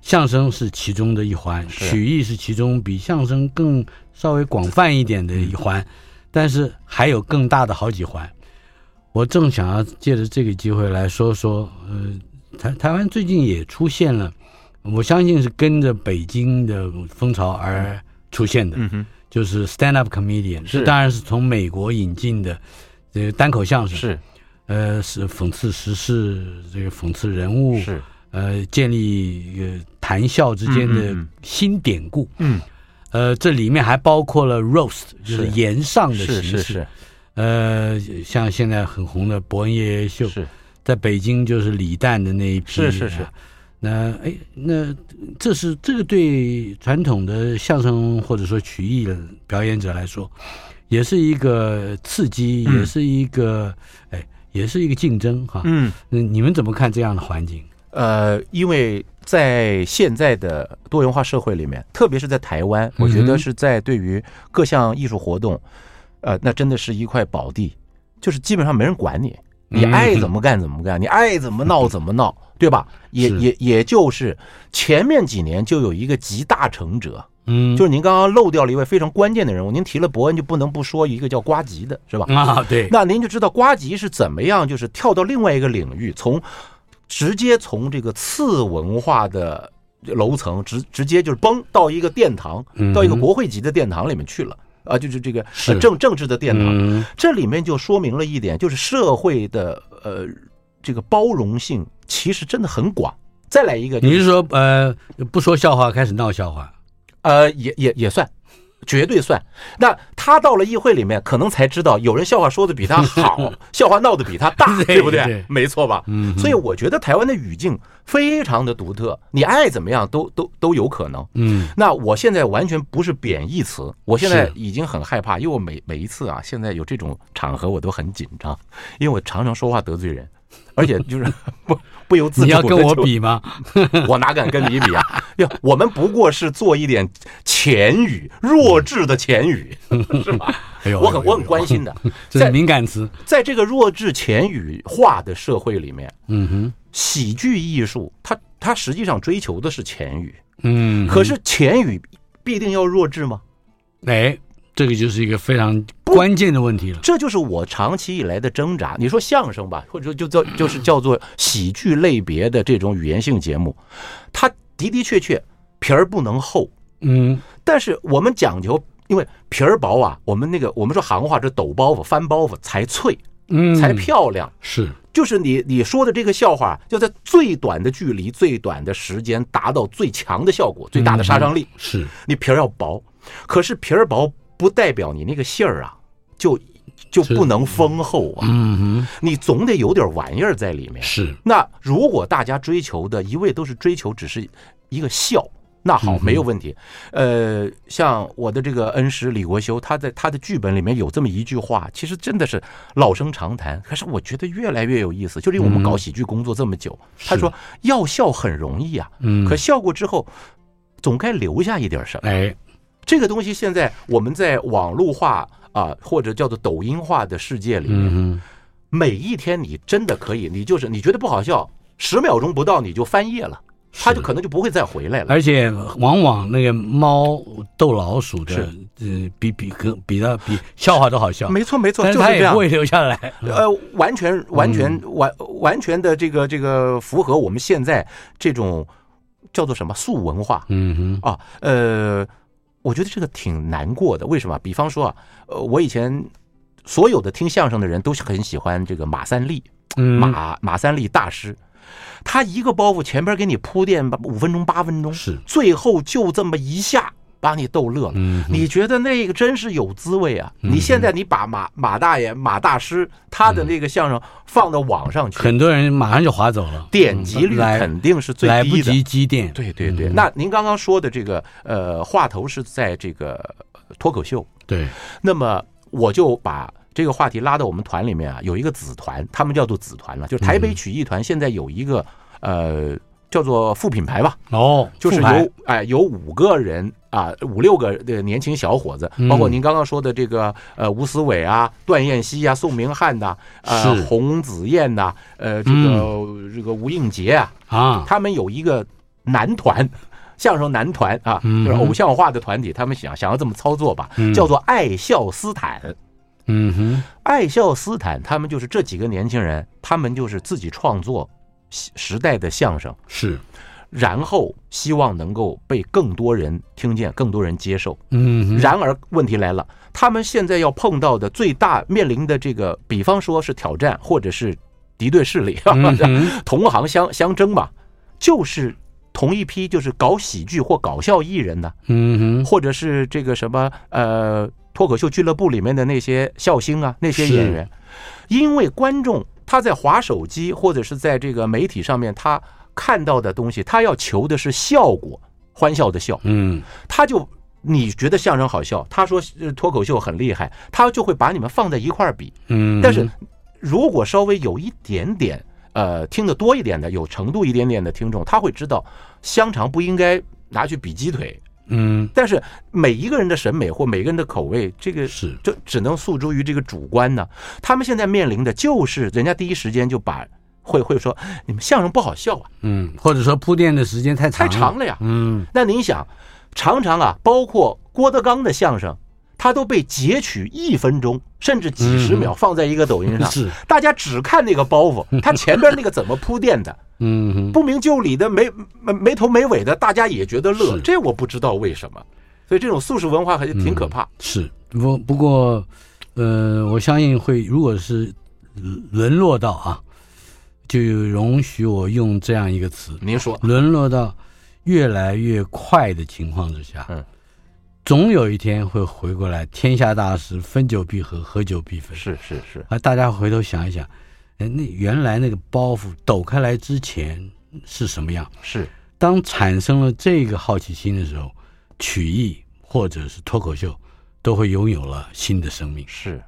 [0.00, 5.84] 相声是其中的一环，曲艺是其中比相声更稍微广泛一点的一环，
[6.30, 8.28] 但是还有更大的好几环。
[9.12, 14.32] 我正想要借着这个机会来说说，呃，台台湾最近也出现了，
[14.82, 17.98] 我相信是跟着北京的风潮而
[18.30, 18.76] 出现的。
[18.78, 19.06] 嗯哼。
[19.36, 22.58] 就是 stand up comedian，这当然是从美国引进的
[23.12, 24.18] 这个单口相声，是，
[24.64, 32.58] 呃，是讽刺时事，这个讽刺人物，是，呃，建立一个谈笑之间的新典故，嗯，
[33.10, 36.56] 呃，这里面还包括了 roast，就是言上的形式，是。
[36.56, 36.86] 是是，
[37.34, 40.46] 呃，像现在很红的伯恩夜夜秀，是，
[40.82, 43.16] 在北京就是李诞的那一批，是是是。
[43.78, 44.94] 那哎，那
[45.38, 49.16] 这是这个对传统的相声或者说曲艺的
[49.46, 50.30] 表演者来说，
[50.88, 53.72] 也是一个刺激，也是一个
[54.10, 55.60] 哎，也是一个竞争哈。
[55.64, 57.62] 嗯，那你们怎么看这样的环境？
[57.90, 65.60] 呃，因为在现在的多元化社会里面，特别是在台湾，我觉得是在对于各项艺术活动，
[66.22, 67.74] 呃，那真的是一块宝地，
[68.20, 69.36] 就是基本上没人管你。
[69.68, 72.86] 你爱怎么干怎么干，你爱怎么闹怎么闹，对吧？
[73.10, 74.36] 也也也就是
[74.70, 82.26] 前面几年就有一个集大成者，嗯，就是您刚刚漏掉了一位非常关键的人物，您提了伯恩就不能不说一个叫瓜吉的，是吧？
[82.32, 82.88] 啊，对。
[82.90, 86.40] 那您就知道瓜吉是怎么样，就是跳到另外一个领域，从
[87.08, 92.64] 直接从这个次文化的楼层直直接就是崩到一个殿堂，
[92.94, 94.56] 到一个国会级的殿堂里面去了。
[94.86, 95.44] 啊，就是这个
[95.80, 100.26] 政政治的殿堂，嗯、这里面就说明了一点，就是社会的呃
[100.82, 103.14] 这个包容性其实真的很广。
[103.48, 104.94] 再来一个，你是说呃
[105.30, 106.72] 不说笑话开始闹笑话，
[107.22, 108.28] 呃也也也算。
[108.86, 109.40] 绝对算。
[109.78, 115.44] 那他到了议会里面，可能才知道有人笑话说的比他好， 笑话闹得比他大，对不对？
[115.48, 116.02] 没错吧？
[116.06, 116.36] 嗯。
[116.38, 121.26] 所以我觉得台湾的语境非常的独特，你爱怎么样都都都有可能。
[121.34, 121.68] 嗯。
[121.76, 128.58] 那我现在完全不是贬义词，我现在已经很害怕，因为我每每一次啊，现在有这种场合我都很紧张，
[128.98, 130.28] 因为我常常说话得罪人。
[130.74, 131.24] 而且就是
[131.66, 131.78] 不
[132.08, 132.46] 不由自主。
[132.46, 133.40] 你要跟我比吗？
[134.08, 135.02] 我哪敢跟你比啊？
[135.36, 137.08] 哟，我们不过是做一点
[137.44, 139.76] 浅语，弱智的浅语，
[140.24, 140.54] 是吧？
[140.84, 141.94] 哎呦，我很我很关心的，
[142.30, 143.08] 这是敏感词。
[143.24, 152.00] 在这个弱智浅语化的社会里面，嗯哼，喜剧艺术它它实际上追求的是浅语，嗯，可是浅语
[152.44, 153.40] 必定要弱智吗？
[154.06, 154.38] 哎。
[154.76, 157.00] 这个就是一个非常关键的问题了。
[157.02, 158.94] 这就是我长期以来的挣扎。
[158.98, 163.74] 你说相声吧，或者说就叫就是叫做喜剧类别的这种语言性节目，
[164.32, 165.42] 它的的确确
[165.78, 166.68] 皮儿不能厚，
[167.00, 173.18] 嗯，但是我们讲究，因为皮儿薄啊，我们那个我们说行话，这抖包袱、翻包袱才脆，
[173.48, 174.52] 嗯，才漂亮。
[174.60, 181.62] 是，就是你你说的这个笑话，要在最短的距离、最短的时间达到最强的效果、最大的杀伤力。
[181.62, 183.02] 嗯、是你皮儿要薄，
[183.46, 185.96] 可是皮儿薄不代表你那个信儿啊，
[186.36, 186.58] 就
[187.10, 188.46] 就不能丰厚啊。
[188.48, 191.02] 嗯哼，你总得有点玩意儿在里面。
[191.02, 191.34] 是。
[191.44, 194.48] 那如果大家追求的一味都是追求只是
[194.88, 195.46] 一个笑。
[195.88, 196.74] 那好，没有问题。
[197.12, 202.60] 呃，像我的这个恩师李国修，他在他的剧本里面有这么一句话，其实真的是
[202.96, 205.40] 老生常谈，可是我觉得越来越有意思。
[205.40, 207.52] 就是因为我们搞喜剧工作这么久，他说
[207.82, 210.26] 要笑很容易啊，嗯，可笑过之后，
[211.02, 212.28] 总该留下一点什么。
[212.28, 212.52] 哎，
[213.06, 218.42] 这个东西现在我们在网络化啊，或者叫做抖音化的世界里面，
[218.90, 223.60] 每一天你真的可以，你就是你觉得不好笑，十秒钟不到你就翻页了。
[223.98, 227.40] 他就可能就不会再回来了，而且往往那个猫
[227.78, 228.54] 逗老鼠的，
[229.00, 231.48] 呃，比比跟比的比笑话都好笑。
[231.48, 233.16] 没错没错，但是他也不会留下来。
[233.40, 238.06] 呃，完全完全完完全的这个这个符合我们现在
[238.38, 238.86] 这种
[239.50, 240.66] 叫做什么素文化。
[240.68, 242.26] 嗯哼啊，呃，
[242.86, 244.24] 我觉得这个挺难过的。
[244.24, 244.56] 为什么？
[244.60, 245.16] 比方说啊，
[245.48, 246.24] 呃，我以前
[246.84, 249.60] 所有的听相声的人都是很喜欢这个马三立，
[249.96, 251.56] 马马三立大师。
[252.22, 258.12] 他一个包袱前边给你铺垫，五分钟八分钟，是最后就这么一下把你逗乐了。
[258.14, 260.52] 嗯，你觉得那个真是有滋味啊！
[260.60, 269.52] 你现在你把马马大爷马大师他的那个相声放到网上去，很多人马上就划走了，点击率肯定是最低的，来不及积淀。
[269.52, 270.08] 对对对。
[270.08, 273.38] 那您刚刚说的这个呃话头是在这个
[273.98, 274.88] 脱口秀，对。
[275.22, 276.72] 那么我就把。
[276.96, 281.22] 这个话题拉到我们团里面啊，有一个子团，他们叫做子团了，就是台北曲艺团。
[281.22, 282.02] 现在有一个
[282.40, 282.96] 呃
[283.30, 298.84] 叫做副品牌吧，哦，就是有哎有五个人啊，五六个的年轻小伙子，包括您刚刚说的这个呃吴思伟啊、段燕希啊、宋明翰呐、呃洪子燕呐、呃这个这个吴应杰啊啊，他们有一个
[299.22, 299.88] 男团，
[300.36, 305.80] 相声男团啊，就是偶像化的团体，他们想想要这么操作吧，叫做爱笑斯坦。
[306.48, 311.28] 嗯哼，爱笑斯坦，他们就是这几个年轻人，他们就是自己创作
[311.70, 313.36] 时代的相声，是，
[313.90, 317.98] 然后希望能够被更多人听见，更多人接受。
[318.10, 324.56] 嗯，然而问题来了，他们现在要碰到的最大面临的这个，比方说是挑战，或者是
[324.98, 325.58] 敌对势力，
[326.44, 327.68] 同行相相争嘛，
[328.18, 328.74] 就是
[329.12, 334.48] 同一批，就是搞喜剧或搞笑艺人呢，嗯哼，或者是这个什么呃。
[334.76, 337.66] 脱口秀俱乐部里面的那些笑星啊，那些演员，
[338.28, 342.38] 因为观众他在划手机或者是在这个媒体上面，他
[342.76, 345.20] 看到的东西，他要求的是效果，
[345.52, 347.28] 欢笑的笑，嗯，他就
[347.62, 349.20] 你觉得相声好笑，他说
[349.56, 353.08] 脱口秀很厉害，他就会把你们放在一块儿比，嗯，但是
[353.58, 358.84] 如果稍微有一点点呃听得多一点的，有程度一点点的听众，他会知道
[359.22, 361.40] 香肠不应该拿去比鸡腿。
[361.68, 365.36] 嗯，但是每一个人的审美或每个人的口味，这个是。
[365.42, 367.26] 就只能诉诸于这个主观呢。
[367.60, 370.24] 他们现在面临的就是，人家第一时间就把
[370.66, 375.46] 会会说你们相声不好笑啊，嗯，或者说铺垫的时间太长太长了呀，嗯。
[375.54, 376.06] 那您想，
[376.54, 378.94] 常常啊，包括郭德纲的相声，
[379.38, 386.76] 他都被截取一分钟甚至几十秒放在一个抖音上，是大家只看那个包袱， 他前边那个怎么铺垫的。
[386.98, 388.50] 嗯，不明就里的没
[388.80, 392.02] 没没头没尾的，大家也觉得乐，这我不知道为什么。
[392.48, 394.02] 所以这种素食文化还是挺可怕。
[394.02, 395.62] 嗯、是不不过，
[396.14, 398.10] 呃，我相信会，如果是
[398.90, 399.78] 沦落到啊，
[400.68, 404.16] 就容许我用这样一个词，您说，沦落到
[404.64, 407.04] 越来越快的情况之下，嗯，
[407.84, 409.46] 总有一天会回过来。
[409.46, 411.96] 天下大事，分久必合，合久必分。
[411.96, 413.88] 是是是，啊，大家回头想一想。
[414.38, 417.30] 哎，那原来那个包袱抖开来之前
[417.64, 418.30] 是什么样？
[418.42, 421.30] 是当产生了这个好奇心的时候，
[421.78, 423.74] 曲艺或者是脱口秀
[424.20, 425.84] 都会拥有了新的生命。
[425.88, 426.22] 是。